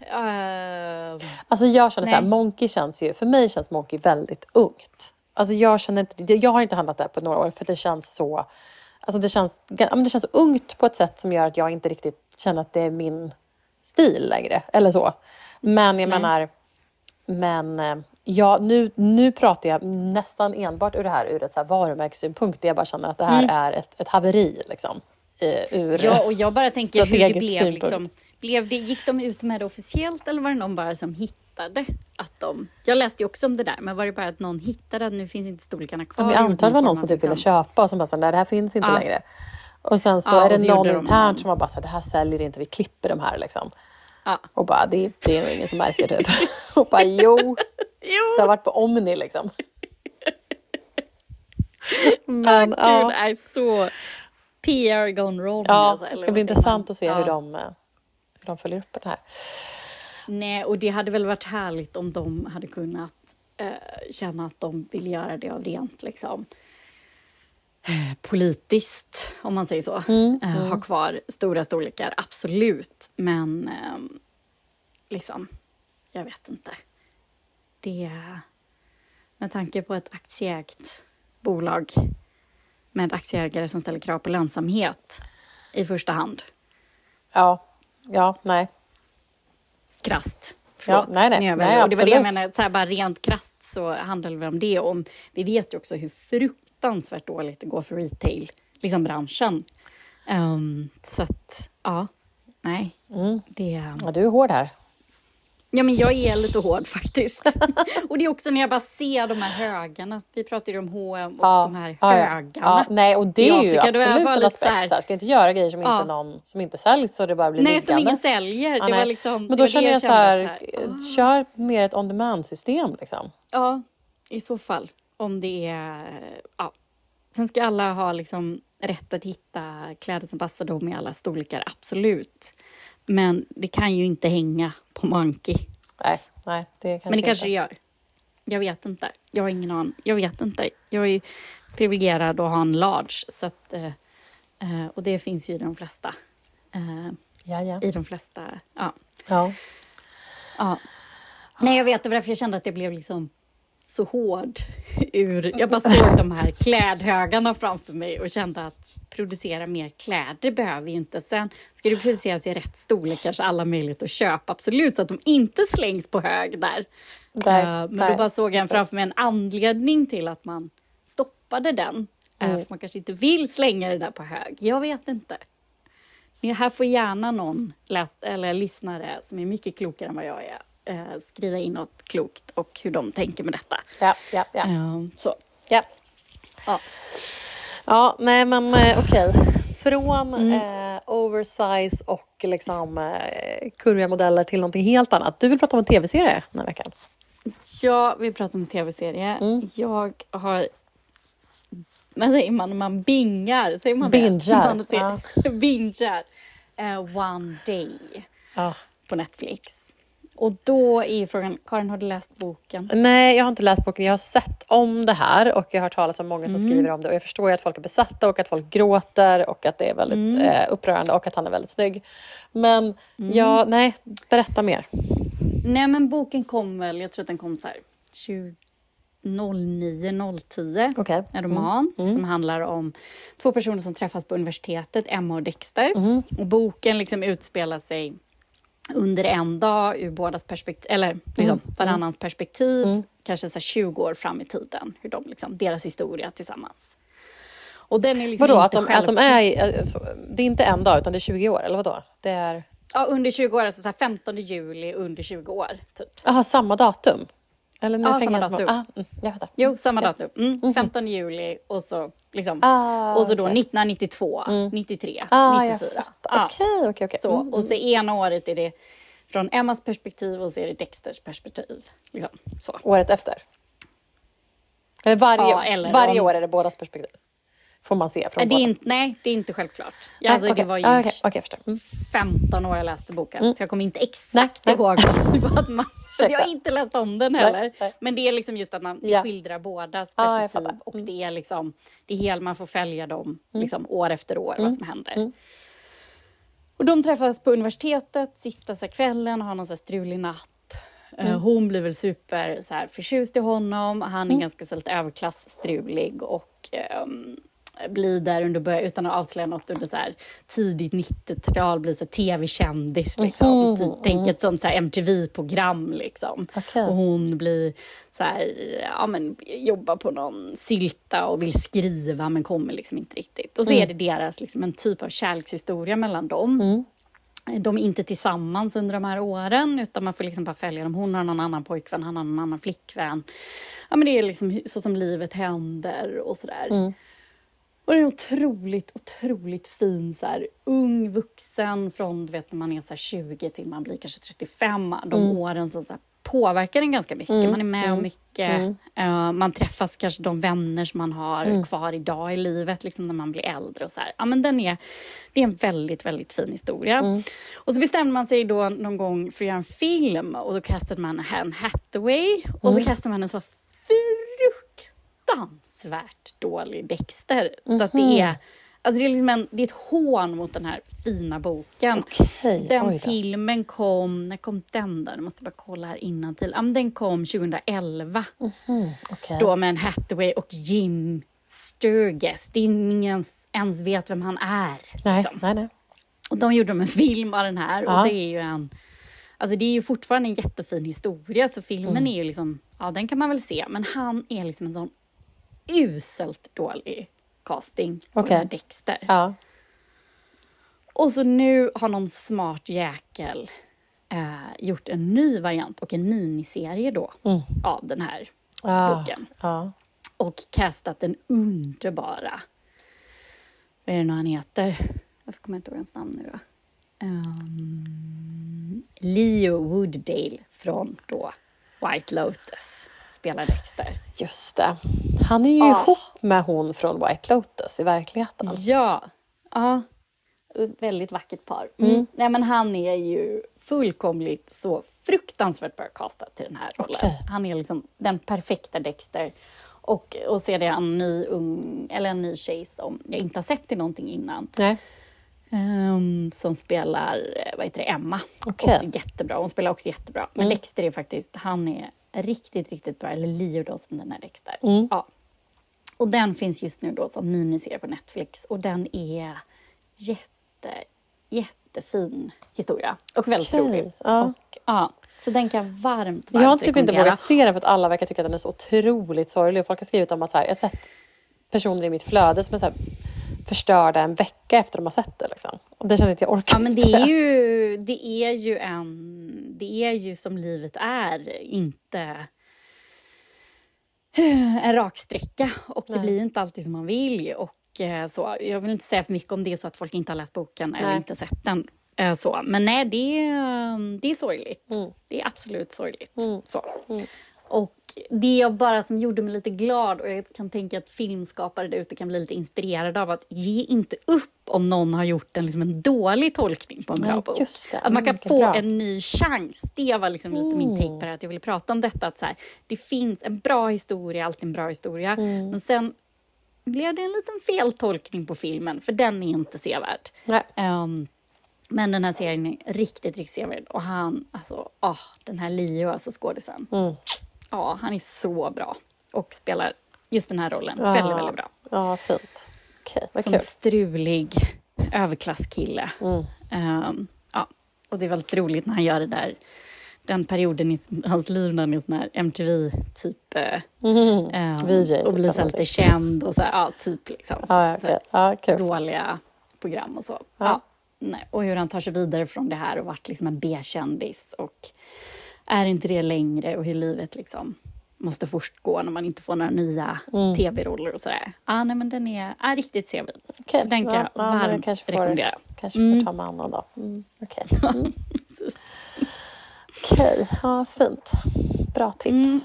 [0.07, 2.29] eh, Alltså jag känner så här, Nej.
[2.29, 5.13] Monkey känns ju, för mig känns Monkey väldigt ungt.
[5.33, 8.15] Alltså jag känner inte, jag har inte handlat där på några år för det känns
[8.15, 8.45] så,
[8.99, 11.71] alltså det känns, ja, det känns så ungt på ett sätt som gör att jag
[11.71, 13.33] inte riktigt känner att det är min
[13.85, 15.13] stil längre, eller så.
[15.61, 16.19] Men jag Nej.
[16.19, 16.49] menar,
[17.25, 21.59] men eh, ja, nu, nu pratar jag nästan enbart ur det här ur ett så
[21.59, 25.01] här varumärkessynpunkt, där jag bara känner att det här är ett, ett haveri liksom.
[25.39, 25.97] Ur, Mm.
[26.03, 27.83] ja och jag bara tänker hur det blev synpunkt.
[27.83, 28.09] liksom.
[28.41, 31.85] Blev det, gick de ut med det officiellt eller var det någon bara som hittade
[32.17, 32.67] att de...
[32.85, 35.13] Jag läste ju också om det där men var det bara att någon hittade att
[35.13, 36.25] nu finns inte storlekarna kvar?
[36.25, 38.31] Jag antar att det var någon som typ ville liksom- köpa och som bara nej
[38.31, 38.99] det här finns inte Ja.
[38.99, 39.21] längre.
[39.85, 41.87] Och sen så Ja, är det någon de internt som har bara så här, det
[41.87, 43.71] här säljer inte, vi klipper de här liksom.
[44.23, 44.39] Ja.
[44.53, 46.27] Och bara, det, det är nog ingen som märker typ.
[46.75, 47.55] och bara, jo,
[48.35, 49.49] det har varit på Omni liksom.
[52.25, 53.89] Men Gud, ja, är så
[54.65, 55.65] PR gone wrong.
[55.67, 56.91] ja alltså, det ska bli intressant man?
[56.91, 57.61] att se hur, de, eh,
[58.39, 59.19] hur de följer upp det här.
[60.27, 63.13] Nej, och det hade väl varit härligt om de hade kunnat
[63.57, 63.67] eh,
[64.11, 66.45] känna att de vill göra det av rent liksom
[68.21, 69.95] politiskt, om man säger så.
[70.43, 73.11] Eh, Ha kvar stora storlekar, absolut.
[73.15, 74.19] Men ehm,
[75.09, 75.47] liksom,
[76.11, 76.71] jag vet inte.
[77.79, 78.11] Det...
[79.37, 81.05] Med tanke på ett aktieägt
[81.41, 81.91] bolag
[82.91, 85.21] med aktieägare som ställer krav på lönsamhet
[85.73, 86.41] i första hand.
[87.33, 87.65] Ja,
[88.07, 88.67] ja, nej.
[90.01, 90.55] krasst.
[90.57, 91.07] Ja, Förlåt.
[91.09, 91.39] nej, nej.
[91.49, 94.29] Väl- Nej, och det var det jag menade, så här, bara rent krasst så handlar
[94.31, 94.79] det väl om det.
[94.79, 96.64] Om, vi vet ju också hur fruktansvärt
[97.25, 98.49] dåligt det går för retail,
[98.81, 99.63] liksom branschen.
[100.27, 102.07] Ehm, så att, ja,
[102.61, 102.95] nej.
[103.13, 103.41] Mm.
[103.47, 104.69] Det, Ja, du är hård här.
[105.69, 107.53] ja, men jag är lite hård faktiskt.
[108.09, 110.21] och det är också när jag bara ser de här högarna.
[110.33, 112.25] Vi pratade ju om H&M och de här ja, ja.
[112.25, 112.51] högarna.
[112.55, 114.59] Ja, nej, och det är ju jag absolut en aspekt.
[114.59, 115.95] så här- Så här, ska inte göra grejer som, Ja.
[115.95, 117.87] inte någon, som inte säljs så det bara blir Nej, liggande.
[117.87, 118.77] som ingen säljer.
[118.77, 121.83] Ja, det var liksom, Men då känner det jag så här, så här, kör mer
[121.83, 123.31] ett on demand-system liksom.
[123.51, 123.81] Ja,
[124.29, 124.91] i så fall.
[125.17, 126.41] Om det är...
[126.57, 126.73] Ja.
[127.35, 131.63] Sen ska alla ha liksom rätt att hitta kläder som passar dem i alla storlekar,
[131.65, 132.51] absolut.
[133.05, 135.55] Men det kan ju inte hänga på Monkey.
[136.03, 137.55] Nej, nej, det kanske Men det kanske det inte.
[137.55, 137.77] gör.
[138.45, 139.11] Jag vet inte.
[139.31, 139.93] Jag har ingen aning.
[140.03, 140.69] Jag vet inte.
[140.89, 141.21] Jag är
[141.77, 143.25] privilegierad att ha en large.
[143.29, 143.85] Så att, eh,
[144.59, 146.13] eh, och det finns ju i de flesta.
[146.71, 147.11] Eh,
[147.47, 147.81] Ja, ja.
[147.81, 148.59] I de flesta...
[148.73, 148.93] Ja.
[149.27, 149.51] ja.
[150.57, 150.79] Ja.
[151.61, 152.03] Nej, jag vet.
[152.03, 153.29] Det var därför jag kände att jag blev liksom
[153.95, 154.59] så hård.
[155.13, 160.51] Ur, jag bara såg de här klädhögarna framför mig och kände att producera mer kläder
[160.51, 161.21] behöver vi inte.
[161.21, 165.01] Sen ska det produceras i rätt storlekar så alla har möjlighet att köpa, absolut, så
[165.01, 166.85] att de inte slängs på hög där.
[167.33, 168.09] Där, Eh, men där.
[168.09, 170.69] då bara såg jag framför mig en anledning till att man
[171.05, 172.07] stoppade den.
[172.39, 172.57] Eh, Mm.
[172.57, 174.57] För man kanske inte vill slänga det där på hög.
[174.59, 175.37] Jag vet inte.
[176.41, 180.43] Ni här får gärna någon läst, eller lyssnare som är mycket klokare än vad jag
[180.43, 183.77] är eh, skriva in något klokt och hur de tänker med detta.
[183.99, 184.63] Ja, ja, ja.
[184.63, 185.35] Eh, så.
[185.69, 185.83] ja.
[186.67, 186.79] Ja.
[187.85, 189.33] Ja, nej men eh, okej.
[189.83, 195.39] från eh, oversize och liksom, eh, kurviga modeller till någonting helt annat.
[195.39, 196.91] Du vill prata om en tv-serie den här veckan.
[197.81, 199.37] Jag vill prata om tv-serie.
[199.41, 199.61] Mm.
[199.75, 200.67] Jag har...
[202.15, 202.77] Vad säger man?
[202.77, 203.77] Man bingar?
[203.77, 204.75] Säger man Bingar, det?
[204.75, 206.23] Man ser, bingar.
[206.75, 207.89] Eh, One Day
[208.55, 208.75] Ja.
[209.09, 209.91] på Netflix.
[210.37, 212.89] Och då är ju frågan, Karin har du läst boken?
[212.93, 214.05] Nej, jag har inte läst boken.
[214.05, 216.61] Jag har sett om det här och jag har hört talas om många Mm.
[216.61, 217.07] som skriver om det.
[217.07, 219.89] Och jag förstår ju att folk är besatta och att folk gråter och att det
[219.89, 220.47] är väldigt Mm.
[220.47, 222.03] eh, upprörande och att han är väldigt snygg.
[222.51, 222.83] Men
[223.19, 223.31] Mm.
[223.33, 223.93] ja, nej,
[224.29, 224.87] berätta mer.
[225.65, 227.77] Nej men boken kom väl, jag tror att den kom så här
[228.13, 228.55] 20
[229.23, 230.11] 09
[230.49, 231.23] 010 Okej.
[231.33, 232.93] En roman som handlar om
[233.41, 235.91] två personer som träffas på universitetet, Emma och Dexter.
[236.39, 238.13] Och boken liksom utspelar sig
[238.93, 244.13] under en dag ur bådas perspektiv, eller liksom varannans perspektiv, kanske så här 20 år
[244.13, 246.97] fram i tiden, hur de liksom, deras historia tillsammans.
[247.87, 249.99] Och den är liksom Vadå, inte att de, att de är alltså,
[250.29, 252.03] Det är inte en dag, utan det är 20 år, eller vadå?
[252.21, 252.63] Det är...
[252.93, 255.71] Ja, under 20 år, alltså så här 15 juli under 20 år.
[255.93, 256.07] Typ.
[256.23, 257.25] Aha, samma datum?
[257.81, 258.67] Eller nu Ja, samma datum.
[258.69, 259.49] Ah, mm, jag fattar.
[259.55, 260.29] Jo, samma datum.
[260.37, 263.53] Mm, 15 juli och så, liksom, Ah, och så då okej.
[263.61, 265.89] 1992, 93, Ah, jag 94.
[266.03, 266.35] fattar.
[266.37, 266.45] Ja.
[266.45, 267.19] Okej, okej, okej.
[267.21, 268.71] Så, Mm, och så ena året är det
[269.27, 271.85] från Emmas perspektiv och så är det Dexters perspektiv.
[272.11, 272.79] Liksom, så.
[272.83, 273.33] Året efter?
[275.05, 277.11] Eller varje, Ja, eller varje om- år är det bådas perspektiv?
[277.85, 279.93] Får man se från Nej, det inte, nej, det är inte självklart.
[280.19, 280.63] Ja, Nej, alltså, okej.
[280.63, 281.03] Det var ju Ah,
[281.41, 281.59] förstår.
[281.67, 281.79] Mm.
[282.11, 284.85] 15 år jag läste boken, så jag kommer inte exakt Nej, nej.
[284.85, 284.99] ihåg
[285.41, 285.85] vad man...
[286.29, 287.59] Jag har inte läst om den heller.
[287.61, 287.93] Nej, nej.
[287.99, 289.23] Men det är liksom just att man Ja.
[289.23, 290.61] skildrar bådas perspektiv.
[290.69, 290.81] Mm.
[290.85, 291.73] och det är liksom,
[292.05, 294.63] det är helt, man får följa dem liksom, år efter år, Mm.
[294.63, 295.31] vad som händer.
[296.77, 300.49] Och de träffas på universitetet sista så kvällen och har någon så strulig natt.
[301.17, 301.41] Eh, Mm.
[301.41, 304.01] Hon blir väl super så här, förtjust i honom.
[304.01, 307.37] Han är ganska så här, lite överklassstrulig och ehm,
[307.89, 310.15] blir där under början, utan att avslöja något, under så här,
[310.47, 313.19] tidigt 90-tal, blir så här, tv-kändis.
[313.19, 313.59] Liksom.
[313.59, 315.93] Mhm, Typ, Tänk ett sånt så MTV-program.
[315.93, 316.45] Liksom.
[316.55, 316.83] Okej.
[316.85, 317.73] Och hon blir
[318.17, 318.53] så här,
[318.97, 323.59] ja, men, jobbar på någon sylta och vill skriva men kommer liksom inte riktigt.
[323.59, 323.83] Och så Mm.
[323.83, 326.83] är det deras liksom, en typ av kärlekshistoria mellan dem.
[327.59, 330.95] De är inte tillsammans under de här åren utan man får liksom bara följa dem.
[330.95, 333.23] Hon har någon annan pojkvän, han har någon annan flickvän.
[333.89, 336.93] Ja, men det är liksom så som livet händer och sådär.
[337.85, 342.59] Och det är en otroligt, otroligt fin så här, ung vuxen från du vet, när
[342.59, 344.95] man är så här, 20 till man blir kanske 35.
[345.05, 347.49] De åren som så här, påverkar en ganska mycket.
[347.51, 348.61] Man är med om mycket.
[348.95, 353.13] Eh, man träffas kanske de vänner som man har kvar idag i livet liksom, när
[353.13, 353.85] man blir äldre.
[353.85, 354.11] och så här.
[354.17, 354.77] Ja, men den är,
[355.33, 357.01] Det är en väldigt, väldigt fin historia.
[357.55, 360.61] Och så bestämde man sig då någon gång för att göra en film och då
[360.61, 364.64] kastade man Anne Hathaway och så kastade man en så fruktansvärt
[366.39, 367.49] dålig Dexter.
[367.65, 368.35] Så att det är,
[368.81, 371.99] alltså det är, liksom en, det är ett hån mot den här fina boken.
[371.99, 375.11] Okej, den filmen kom, när kom den då?
[375.11, 376.51] Jag måste bara kolla här innan till.
[376.55, 378.25] Ja, den kom 2011.
[379.09, 379.37] Okej.
[379.39, 382.49] Då med en Hathaway och Jim Sturgess.
[382.53, 384.73] Det är ingen ens, ens vet vem han är.
[385.05, 385.39] Nej, liksom.
[385.41, 385.69] nej, nej.
[386.29, 387.99] Och de gjorde de en film av den här Ja.
[388.01, 388.69] och det är ju en...
[389.37, 392.07] Alltså det är ju fortfarande en jättefin historia så filmen Mm.
[392.07, 392.59] är ju liksom...
[392.79, 393.65] Ja, den kan man väl se.
[393.69, 394.89] Men han är liksom en sån
[395.71, 397.09] uselt dålig
[397.43, 398.37] casting på Okej.
[398.37, 398.97] den Dexter.
[399.01, 399.33] Ja.
[400.93, 403.49] Och så nu har någon smart jäkel
[404.09, 407.11] eh, gjort en ny variant och en miniserie då
[407.63, 408.27] av den här
[408.63, 409.25] Ah, boken.
[409.41, 409.71] ja.
[410.17, 412.41] Och castat den underbara...
[413.85, 414.77] Vad är det nu han heter?
[415.23, 416.39] Varför kommer jag inte ihåg hans namn nu då?
[417.05, 421.31] Ehm, Leo Wooddale från då
[421.81, 423.93] White Lotus spelar Dexter.
[424.17, 424.75] Just det.
[425.29, 425.81] Han är ju Ah.
[425.83, 428.47] ihop med hon från White Lotus i verkligheten.
[428.57, 429.03] Ja,
[429.51, 429.81] ja.
[430.79, 431.69] Väldigt vackert par.
[431.77, 432.07] Mm.
[432.11, 435.87] Nej, men han är ju fullkomligt så fruktansvärt bra
[436.35, 436.99] till den här rollen.
[437.03, 437.21] Okej.
[437.29, 439.31] Han är liksom den perfekta Dexter.
[439.81, 443.37] Och, och så är det en ny, ung, eller en ny tjej som jag inte
[443.37, 444.47] har sett i någonting innan.
[444.55, 444.77] Nej.
[445.51, 448.19] ehm, som spelar eh, vad heter det, Emma.
[448.45, 448.73] Okej.
[448.73, 449.37] Också jättebra.
[449.37, 450.29] Hon spelar också jättebra.
[450.33, 453.09] Men Dexter är faktiskt, han är riktigt, riktigt bra.
[453.09, 454.57] Eller Leo då som den är Dexter.
[454.61, 455.07] Ja.
[455.97, 458.45] Och den finns just nu då som miniserie på Netflix.
[458.45, 459.37] Och den är
[459.95, 460.69] jätte,
[461.29, 462.97] jättefin historia.
[463.17, 463.91] Och väldigt Okej, rolig.
[464.03, 464.23] ja.
[464.23, 467.53] Och, ja, så den kan jag varmt, varmt Jag har typ inte vågat se den
[467.53, 469.61] för att alla verkar tycka att den är så otroligt sorglig.
[469.61, 470.89] Och Folk har skrivit om att så här, jag har sett
[471.51, 472.73] personer i mitt flöde som är så här,
[473.47, 475.27] förstörda en vecka efter de har sett det.
[475.27, 475.59] Liksom.
[475.77, 478.57] Och det känner jag inte jag orkar Ja, men det är ju, det är ju
[478.57, 479.44] en...
[479.57, 482.27] Det är ju som livet är, inte
[484.63, 485.51] en rak sträcka.
[485.67, 487.33] Och det blir inte alltid som man vill.
[487.33, 488.37] Och eh, så.
[488.41, 490.75] Jag vill inte säga för mycket om det så att folk inte har läst boken
[490.75, 490.97] eller Nej.
[490.97, 491.67] inte sett den.
[491.97, 492.41] Eh, så.
[492.43, 494.73] Men nej, det är, det är sorgligt.
[494.73, 494.91] Mm.
[495.07, 496.13] Det är absolut sorgligt.
[496.43, 496.65] Så.
[497.47, 497.75] Och
[498.09, 501.77] det är bara som gjorde mig lite glad och jag kan tänka att filmskapare där
[501.77, 505.45] ute kan bli lite inspirerade av att ge inte upp om någon har gjort en,
[505.45, 507.37] liksom en dålig tolkning på en bra Nej, bok.
[507.71, 507.77] det.
[507.77, 508.55] Att man kan Mm, få bra.
[508.55, 508.65] Mm.
[508.65, 509.61] en ny chans.
[509.75, 512.07] Det var liksom lite min take på det här, att jag ville prata om detta.
[512.07, 512.35] Att så här,
[512.67, 515.11] det finns en bra historia, alltid en bra historia.
[515.11, 515.49] Mm.
[515.49, 515.93] Men sen
[516.65, 520.09] blev det en liten feltolkning på filmen, för den är inte sevärd.
[520.55, 521.07] Ehm,
[521.69, 523.63] men den här serien är riktigt, riktigt sevärd.
[523.69, 526.67] Och han, alltså, åh, den här Leo, alltså skådisen.
[526.71, 526.93] Mm.
[527.51, 528.75] Ja, han är så bra.
[529.13, 529.73] Och spelar
[530.09, 531.49] just den här rollen väldigt, väldigt bra.
[531.71, 532.47] Ja, fint.
[533.13, 533.39] Vad Som kul.
[533.41, 534.29] strulig
[534.93, 535.89] överklasskille.
[536.01, 536.23] Mm.
[536.51, 537.47] Ehm, ja,
[537.89, 539.35] och det är väldigt roligt när han gör det där.
[540.01, 543.35] Den perioden i hans liv när han är sån här MTV-typ.
[543.35, 543.61] eh,
[544.33, 547.37] ehm, VJ, och blir så lite känd och så här, ja, typ liksom.
[547.49, 547.99] Här, okej.
[548.11, 548.57] ja, kul.
[548.57, 549.19] dåliga
[549.59, 550.19] program och så.
[550.37, 550.61] Ja.
[550.99, 551.27] nej.
[551.31, 554.51] Och hur han tar sig vidare från det här och vart liksom en B-kändis och
[555.47, 557.55] är inte det längre och hur livet liksom
[558.05, 560.35] måste fortgå när man inte får några nya Mm.
[560.35, 561.31] tv-roller och sådär.
[561.45, 563.15] Ja, nej, men den är, är riktigt sevärd.
[563.39, 565.35] Okej, Så den kan ja, jag varmt kanske får, rekommendera.
[565.55, 566.65] Kanske får ta med annan då.
[566.77, 567.93] Mm, Okej, mm.
[569.91, 571.11] Okej, ja, fint.
[571.73, 572.13] Bra tips.
[572.13, 572.39] Mm.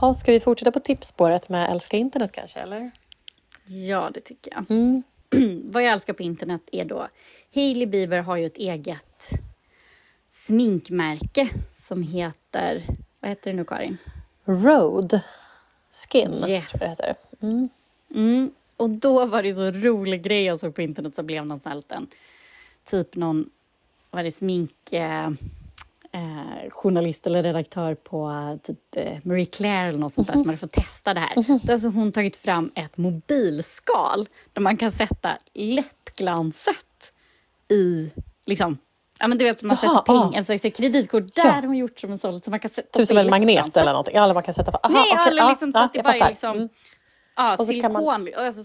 [0.00, 2.60] Ja, ska vi fortsätta på tipsspåret med älska internet kanske?
[2.60, 2.90] Eller?
[3.66, 4.70] Ja, det tycker jag.
[4.70, 5.02] Mm.
[5.72, 7.08] Vad jag älskar på internet är då...
[7.54, 9.30] Hailey Bieber har ju ett eget
[10.30, 12.82] sminkmärke som heter...
[13.20, 13.98] Vad heter det nu, Karin?
[14.44, 15.20] Road
[15.92, 16.70] Skin, Yes.
[16.70, 17.14] tror jag heter.
[17.40, 17.68] Mm.
[18.14, 18.50] Mm.
[18.76, 22.06] Och då var det så rolig grej jag såg på internet som blev här liten,
[22.84, 23.50] typ någon,
[24.10, 24.92] vad är det, smink...
[24.92, 25.30] Eh,
[26.12, 30.58] eh, journalist eller redaktör på typ eh, Marie Claire eller något sånt där som hade
[30.58, 31.34] fått testa det här.
[31.34, 37.12] Då har alltså hon tagit fram ett mobilskal där man kan sätta läppglanset
[37.68, 38.10] i,
[38.46, 38.78] liksom,
[39.20, 40.38] ja men du vet som man Jaha, sätter peng, ja.
[40.38, 41.50] en slags kreditkort, där Ja.
[41.50, 43.92] har hon gjort som en sån, så man kan sätta Typ som en magnet eller
[43.92, 44.14] någonting.
[44.16, 44.70] Ja, eller man kan sätta...
[44.70, 46.56] Aha, Nej, okej, eller liksom så ja, att det bara är liksom...
[46.56, 46.68] Mm.
[47.58, 48.44] Och så kan man- silikon.
[48.46, 48.62] Alltså,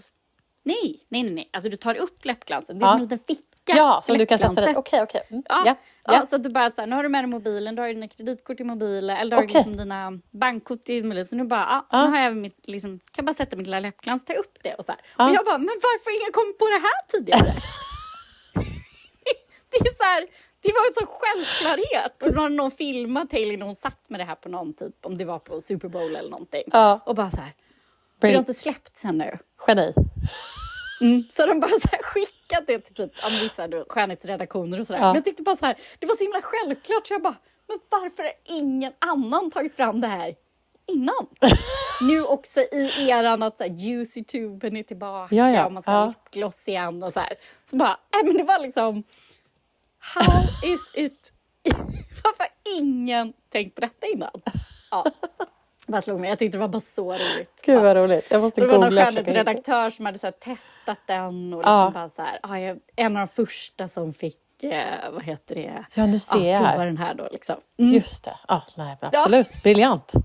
[0.64, 1.50] nej, nej, nej, nej.
[1.52, 2.78] Alltså du tar upp läppglansen.
[2.78, 2.92] Det är Ja.
[2.92, 3.44] som en liten ficka.
[3.66, 4.76] Ja, som du kan sätta dit.
[4.76, 5.20] Okej, okej.
[5.30, 5.42] Mm.
[5.48, 7.82] Ja, Ja, så att du bara så här, nu har du med dig mobilen, du
[7.82, 9.52] har dina kreditkort i mobilen, eller du har Okej.
[9.52, 11.26] ju liksom dina bankkort i mobilen.
[11.26, 12.04] Så nu bara, ja, Ja.
[12.04, 14.84] nu har jag mitt, liksom, kan bara sätta mitt lilla läppglans, ta upp det och
[14.84, 15.00] så här.
[15.28, 17.62] Och jag bara, men varför har ingen kommit på det här tidigare?
[19.80, 20.26] det är så här,
[20.62, 22.22] det var en sån självklarhet.
[22.22, 25.06] Och då hade någon filmat Hailey när hon satt med det här på någon typ,
[25.06, 26.62] om det var på Super Bowl eller någonting.
[26.66, 27.00] Ja.
[27.06, 27.52] Och bara så här,
[28.20, 29.38] det Bring- har inte släppts ännu.
[29.66, 29.94] Geni.
[31.30, 35.00] Så de bara så här skickat det till typ, vissa skönhetsredaktioner och sådär.
[35.00, 35.06] Ja.
[35.06, 37.36] Men jag tyckte bara så här, det var så himla självklart så jag bara,
[37.68, 40.34] men varför har ingen annan tagit fram det här
[40.86, 41.26] innan?
[42.00, 45.90] nu också i eran att så här, Juicy-tuben är tillbaka Ja, ja, och man ska
[45.90, 46.06] ha ja.
[46.06, 47.32] lipgloss igen och så här.
[47.70, 49.04] Så bara, nej men det var liksom,
[50.14, 51.32] how is it,
[52.24, 52.46] varför
[52.80, 54.30] ingen tänkt på detta innan?
[54.90, 55.04] Ja,
[55.88, 57.62] bara slog mig, jag tyckte det var bara så roligt.
[57.64, 57.80] Gud Ja.
[57.80, 58.26] vad roligt.
[58.30, 59.04] Jag måste Och det var någon googla.
[59.04, 62.10] skönhetsredaktör som hade så testat den och liksom Ja.
[62.16, 66.06] så här, ja, jag, en av de första som fick, eh, vad heter det, Ja,
[66.06, 66.86] nu ser jag prova här.
[66.86, 67.56] den här då liksom.
[67.78, 67.92] Mm.
[67.92, 68.36] Just det.
[68.48, 69.62] Ja, nej, absolut.
[69.62, 70.10] Briljant.
[70.14, 70.20] Ja,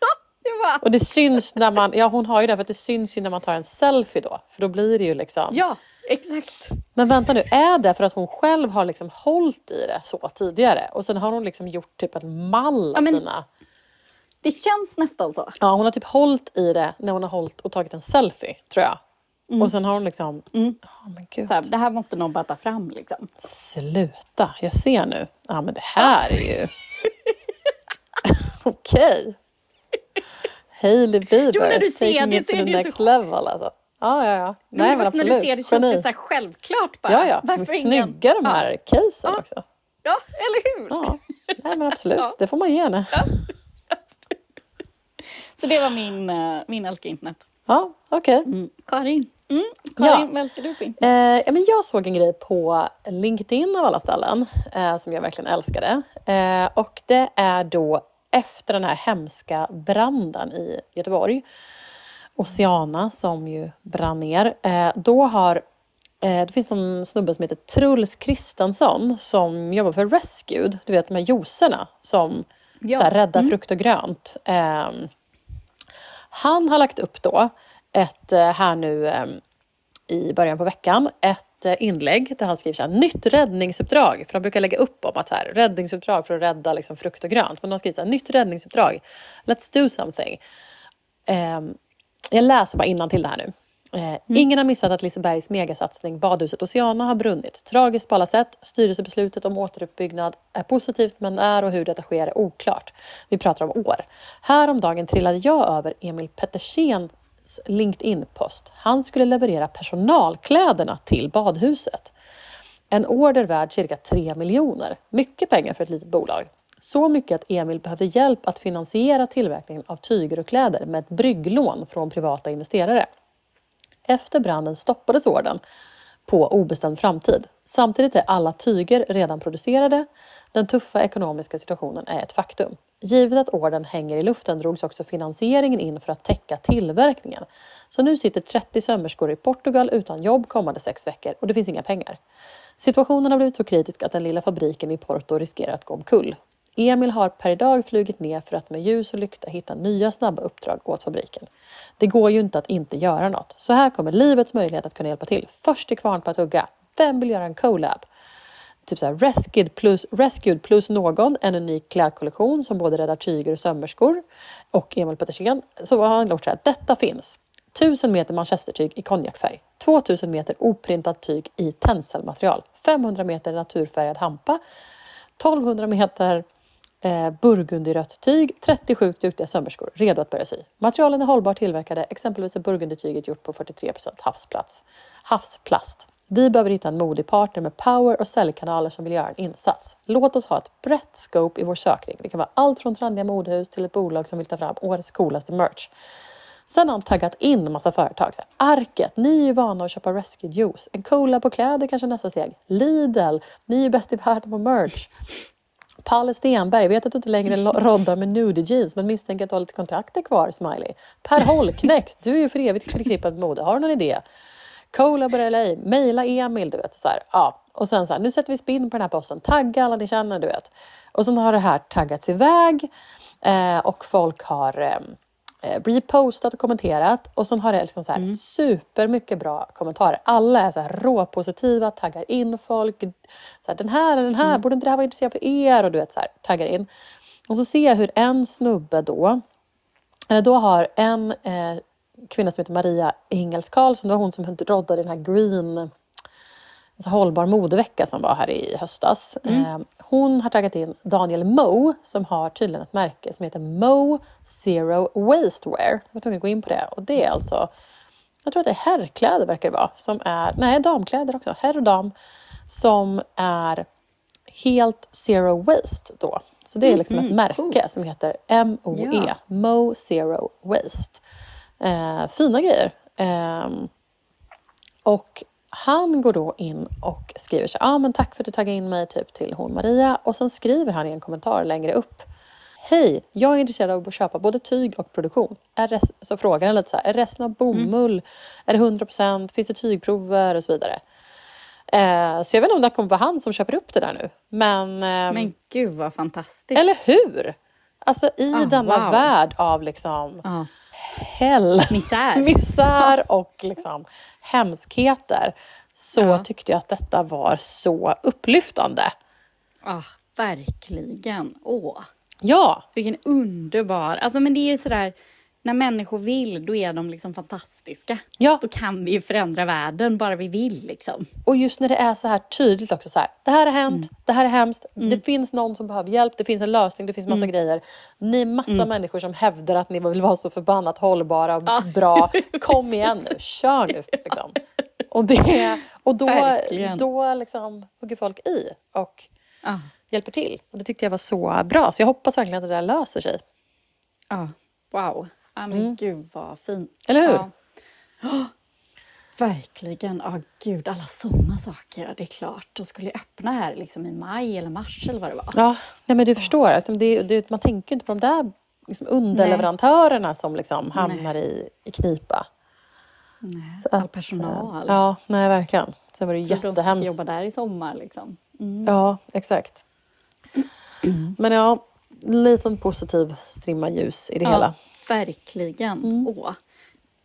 [0.00, 0.06] ja,
[0.42, 1.92] det var, Och det syns när man...
[1.94, 4.40] Ja, hon har ju det, för det syns ju när man tar en selfie då.
[4.50, 5.48] För då blir det ju liksom...
[5.52, 5.76] ja,
[6.08, 6.68] exakt.
[6.94, 10.30] Men vänta nu, är det för att hon själv har liksom hållit i det så
[10.34, 10.90] tidigare?
[10.92, 13.44] Och sen har hon liksom gjort typ en mall av Ja, sina...
[14.40, 15.48] Det känns nästan så.
[15.60, 18.56] Ja, hon har typ hållit i det när hon har hållit och tagit en selfie,
[18.68, 18.98] tror jag.
[19.62, 20.42] Och sen har hon liksom...
[20.52, 21.48] Ja, men gud.
[21.48, 23.28] så här, det här måste någon bara ta fram liksom.
[23.38, 25.26] Sluta, jag ser nu.
[25.48, 26.66] Ja, men det här är ju...
[28.62, 29.34] Okej.
[30.80, 33.70] Hailey Bieber, Jo, när du ser det så är det så- level alltså.
[34.00, 34.54] Ja, ja, ja.
[34.68, 35.44] Nej, men men när du absolut.
[35.44, 35.96] ser det känns Geni.
[35.96, 37.12] det så självklart bara.
[37.12, 37.40] Ja, ja.
[37.44, 38.08] Varför Men ingen...
[38.08, 39.38] Snygga de här Ja, casen Ja.
[39.38, 39.62] också.
[40.02, 40.88] ja, eller hur?
[40.90, 41.18] Ja,
[41.64, 42.18] nej, men absolut.
[42.22, 42.32] Ja.
[42.38, 43.04] Det får man ge henne.
[45.60, 47.36] Så det var min, uh, min älskar internet.
[47.66, 48.42] Ja, okej.
[48.46, 48.70] Mm.
[48.86, 49.62] Karin, mm.
[49.96, 50.28] Karin Ja.
[50.32, 51.40] vad älskar du på internet?
[51.40, 55.20] Eh, ja, men jag såg en grej på LinkedIn av alla ställen eh, som jag
[55.22, 56.02] verkligen älskade.
[56.26, 61.42] Eh, och det är då efter den här hemska branden i Göteborg,
[62.36, 64.54] Oceana som ju brann ner.
[64.62, 65.56] Eh, då har
[66.20, 71.08] eh, det finns en snubbe som heter Truls Kristensson som jobbar för Rescued, du vet
[71.08, 72.44] de här juicerna som
[72.80, 72.98] Ja.
[72.98, 74.36] så här, räddar frukt och grönt.
[74.44, 75.08] Ehm,
[76.30, 77.48] han har lagt upp då
[77.92, 79.40] ett eh, här nu ehm,
[80.06, 81.42] i början på veckan ett
[81.78, 84.24] inlägg där han skriver så här, nytt räddningsuppdrag.
[84.26, 87.30] För han brukar lägga upp om att här, räddningsuppdrag för att rädda liksom, frukt och
[87.30, 87.62] grönt.
[87.62, 88.98] Men han skriver så här, nytt räddningsuppdrag.
[89.44, 90.38] Let's do something.
[92.30, 93.52] Jag läser bara innan till det här nu.
[93.92, 97.64] Eh, Ingen har missat att Lisebergs megasatsning Badhuset Oceana har brunnit.
[97.64, 98.58] Tragiskt på alla sätt.
[98.62, 102.92] Styrelsebeslutet om återuppbyggnad är positivt men när och hur detta sker är oklart.
[103.28, 104.04] Vi pratar om år.
[104.42, 107.10] Häromdagen trillade jag över Emil Pettersens
[107.66, 108.72] LinkedIn-post.
[108.74, 112.12] Han skulle leverera personalkläderna till badhuset.
[112.88, 114.96] En order värd cirka 3 miljoner.
[115.10, 116.48] Mycket pengar för ett litet bolag.
[116.80, 121.08] Så mycket att Emil behövde hjälp att finansiera tillverkningen av tyger och kläder med ett
[121.08, 123.06] brygglån från privata investerare.
[124.02, 125.58] Efter branden stoppades orden
[126.26, 127.46] på obestämd framtid.
[127.64, 130.06] Samtidigt är alla tyger redan producerade.
[130.52, 132.76] Den tuffa ekonomiska situationen är ett faktum.
[133.00, 137.44] Givet att orden hänger i luften drogs också finansieringen in för att täcka tillverkningen.
[137.88, 141.68] Så nu sitter 30 sömmerskor i Portugal utan jobb kommande sex veckor och det finns
[141.68, 142.18] inga pengar.
[142.76, 146.34] Situationen har blivit så kritisk att den lilla fabriken i Porto riskerar att gå omkull.
[146.76, 150.42] Emil har per dag flugit ner för att med ljus och lykta hitta nya snabba
[150.42, 151.46] uppdrag åt fabriken.
[151.98, 153.54] Det går ju inte att inte göra något.
[153.56, 155.48] Så här kommer livets möjlighet att kunna hjälpa till.
[155.64, 156.68] Först till kvarn på att hugga.
[156.96, 158.06] Vem vill göra en collab?
[158.84, 163.58] Typ såhär rescued plus, rescued plus någon, en unik klädkollektion som både räddar tyger och
[163.58, 164.22] sömmerskor.
[164.70, 165.62] Och Emil Pettersen.
[165.84, 166.58] Så har han gjort så här.
[166.62, 167.38] Detta finns.
[167.76, 169.62] 1000 meter manchestertyg i konjakfärg.
[169.78, 172.62] 2000 meter oprintat tyg i tenselmaterial.
[172.84, 174.58] 500 meter naturfärgad hampa.
[175.38, 176.44] 1200 meter
[177.00, 180.56] eh, burgundyrött tyg, 37 duktiga sömmerskor redo att börja sy.
[180.78, 184.82] Materialen är hållbart tillverkade, exempelvis är burgundytyget gjort på 43 havsplats,
[185.22, 186.06] havsplast.
[186.28, 189.96] Vi behöver hitta en modig partner med power och säljkanaler som vill göra en insats.
[190.04, 192.16] Låt oss ha ett brett scope i vår sökning.
[192.20, 195.10] Det kan vara allt från trendiga modehus till ett bolag som vill ta fram årets
[195.10, 195.88] coolaste merch.
[196.68, 198.34] Sen har han taggat in en massa företag.
[198.34, 200.88] Så här, Arket, ni är ju vana att köpa rescue juice.
[200.92, 202.56] En cola på kläder kanske nästa steg.
[202.66, 205.08] Lidl, ni är ju bäst i världen på merch.
[206.06, 209.54] Palle Stenberg, vet att du inte längre roddar med nudie jeans men misstänker att du
[209.54, 210.92] har lite kontakter kvar, smiley.
[211.22, 213.62] Per Holknekt, du är ju för evigt förknippad med mode.
[213.62, 214.20] Har du någon idé?
[214.96, 216.94] Colabor LA, mejla Emil, du vet.
[216.94, 217.60] Så här, ja.
[217.72, 219.40] Och sen så här, nu sätter vi spinn på den här posten.
[219.40, 220.70] Tagga alla ni känner, du vet.
[221.12, 222.90] Och sen har det här taggats iväg
[223.40, 224.98] eh, och folk har eh,
[225.60, 230.20] repostat och kommenterat och sen har det liksom så här super mycket bra kommentarer.
[230.24, 233.00] Alla är så här råpositiva, taggar in folk.
[233.00, 233.06] Så
[233.66, 235.84] här, den här den här, borde inte det här vara intressant för er?
[235.84, 236.86] Och du vet så här, taggar in.
[237.48, 239.40] Och så ser jag hur en snubbe då,
[240.28, 241.76] eller då har en eh,
[242.28, 245.90] kvinna som heter Maria Ingels Karlsson, det var hon som roddade den här green
[246.96, 249.38] alltså hållbar modevecka som var här i höstas.
[249.44, 254.18] Eh, hon har tagit in Daniel Moe som har tydligen ett märke som heter Mo
[254.44, 255.90] Zero Wastewear.
[255.90, 257.68] Jag var tvungen att gå in på det och det är alltså
[258.46, 259.90] jag tror att det är herrkläder verkar det vara.
[259.96, 261.54] Som är, nej, damkläder också.
[261.58, 262.12] Herr och dam.
[262.70, 263.86] Som är
[264.46, 266.40] helt zero waste då.
[266.66, 267.92] Så det är liksom ett märke coolt.
[267.92, 269.24] som heter MOE.
[269.26, 269.34] Ja.
[269.46, 271.20] Mo Zero Waste.
[271.78, 272.92] Eh, fina grejer.
[273.16, 273.88] Ehm,
[275.02, 275.44] och
[275.84, 278.76] han går då in och skriver så här, ah, men tack för att du taggade
[278.76, 280.18] in mig typ till hon Maria.
[280.22, 282.22] Och sen skriver han i en kommentar längre upp.
[282.78, 285.56] Hej, jag är intresserad av att köpa både tyg och produktion.
[286.22, 288.22] Så frågar han lite så här, är resten av bomull?
[288.66, 289.52] Är det 100%?
[289.52, 290.54] Finns det tygprover?
[290.54, 290.98] Och så vidare.
[291.86, 294.12] Eh, så jag vet inte om det kommer vara han som köper upp det där
[294.12, 294.30] nu.
[294.48, 296.80] Men, ehm, Men gud vad fantastiskt.
[296.80, 297.54] eller hur?
[297.98, 299.10] Alltså i Ah, denna wow.
[299.10, 300.66] värld av liksom Ja.
[301.14, 302.36] Hell, Misär.
[302.44, 304.04] misär och liksom
[304.40, 305.54] hemskheter
[305.94, 306.38] så Ja.
[306.44, 309.02] tyckte jag att detta var så upplyftande.
[309.82, 310.02] Ah,
[310.36, 311.54] verkligen.
[311.62, 312.00] Åh,
[312.40, 314.16] Ja, vilken underbar...
[314.16, 315.12] Alltså, men det är ju sådär,
[315.66, 318.18] när människor vill, då är de liksom fantastiska.
[318.38, 318.58] ja.
[318.62, 320.86] Då kan vi ju förändra världen bara vi vill.
[320.86, 321.26] Liksom.
[321.44, 323.28] och just när det är så här tydligt också så här.
[323.44, 324.08] Det här har hänt, Mm.
[324.24, 327.12] det här är hemskt, det finns någon som behöver hjälp, det finns en lösning, det
[327.12, 327.38] finns Mm.
[327.40, 327.80] massa grejer.
[328.18, 331.80] Ni är massa människor som hävdar att ni vill vara så förbannat hållbara och Ja,
[331.94, 332.30] bra.
[332.60, 334.02] Kom igen nu, kör nu.
[334.12, 334.52] Liksom.
[335.10, 336.98] Och, det, och då, Verkligen.
[336.98, 339.24] då liksom hugger folk i och
[339.62, 339.78] Ah,
[340.10, 340.62] hjälper till.
[340.70, 341.92] Och det tyckte jag var så bra.
[341.92, 343.38] Så jag hoppas verkligen att det där löser sig.
[344.28, 344.46] ah,
[344.92, 345.26] wow.
[345.56, 346.90] Men gud vad fint.
[347.08, 347.32] Eller hur?
[347.32, 347.50] Ja.
[348.22, 348.44] Ah,
[349.38, 350.20] verkligen.
[350.20, 352.14] Ah, gud, alla sådana saker.
[352.16, 352.68] Det är klart.
[352.72, 355.48] De skulle ju öppna här liksom i maj eller mars eller vad det var.
[355.56, 356.70] Ja, nej, men du förstår.
[356.70, 358.52] Att det, det, man tänker inte på de där
[358.86, 362.46] liksom underleverantörerna som liksom hamnar i, i knipa.
[363.38, 364.84] Nej, Så all att, personal.
[364.88, 365.94] Ja, nej verkligen.
[366.14, 367.06] Sen var det Jag tror de jättehemskt.
[367.06, 367.94] jobba där i sommar.
[367.94, 368.36] Liksom.
[368.86, 369.84] Ja, exakt.
[371.38, 371.86] Men ja,
[372.22, 374.74] en liten positiv strimma ljus i det hela.
[375.08, 375.98] Verkligen.
[375.98, 376.26] Mm.
[376.28, 376.52] Åh,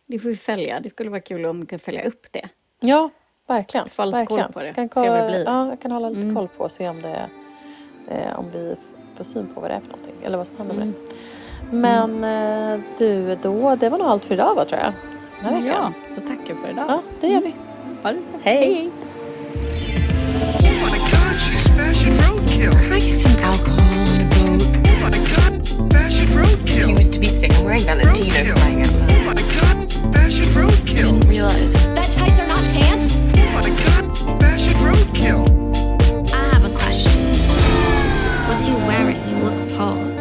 [0.06, 0.80] det får vi följa.
[0.80, 2.48] Det skulle vara kul om vi kunde följa upp det.
[2.80, 3.10] Ja,
[3.46, 3.88] verkligen.
[3.88, 4.44] Få lite verkligen.
[4.44, 4.74] koll på det.
[4.74, 5.44] Kan kolla, se om det blir.
[5.44, 6.34] Ja, jag kan hålla lite mm.
[6.34, 7.30] koll på och se om, det,
[8.08, 8.76] eh, om vi
[9.16, 10.14] får syn på vad det är för någonting.
[10.24, 10.96] Eller vad som händer med mm.
[11.06, 11.14] det.
[11.76, 14.92] Men eh, du, då, det var nog allt för idag va, tror jag.
[15.66, 16.84] Ja, då tackar vi för idag.
[16.88, 17.54] Ja, det gör vi.
[17.84, 17.96] Mm.
[18.02, 18.40] Ha det bra.
[18.42, 18.74] Hej.
[18.74, 18.90] Hej.
[22.62, 24.62] Can I get some alcohol on the boat?
[24.86, 27.21] Oh my god, fashion roadkill.
[27.44, 28.92] I'm wearing Valentino flying out.
[28.92, 30.94] Oh my god, fashion roadkill.
[30.94, 33.16] Didn't realize that tights are not pants.
[33.34, 36.32] Oh my god, fashion roadkill.
[36.32, 37.32] I have a question.
[38.46, 39.28] What are you wearing?
[39.28, 40.11] You look poor.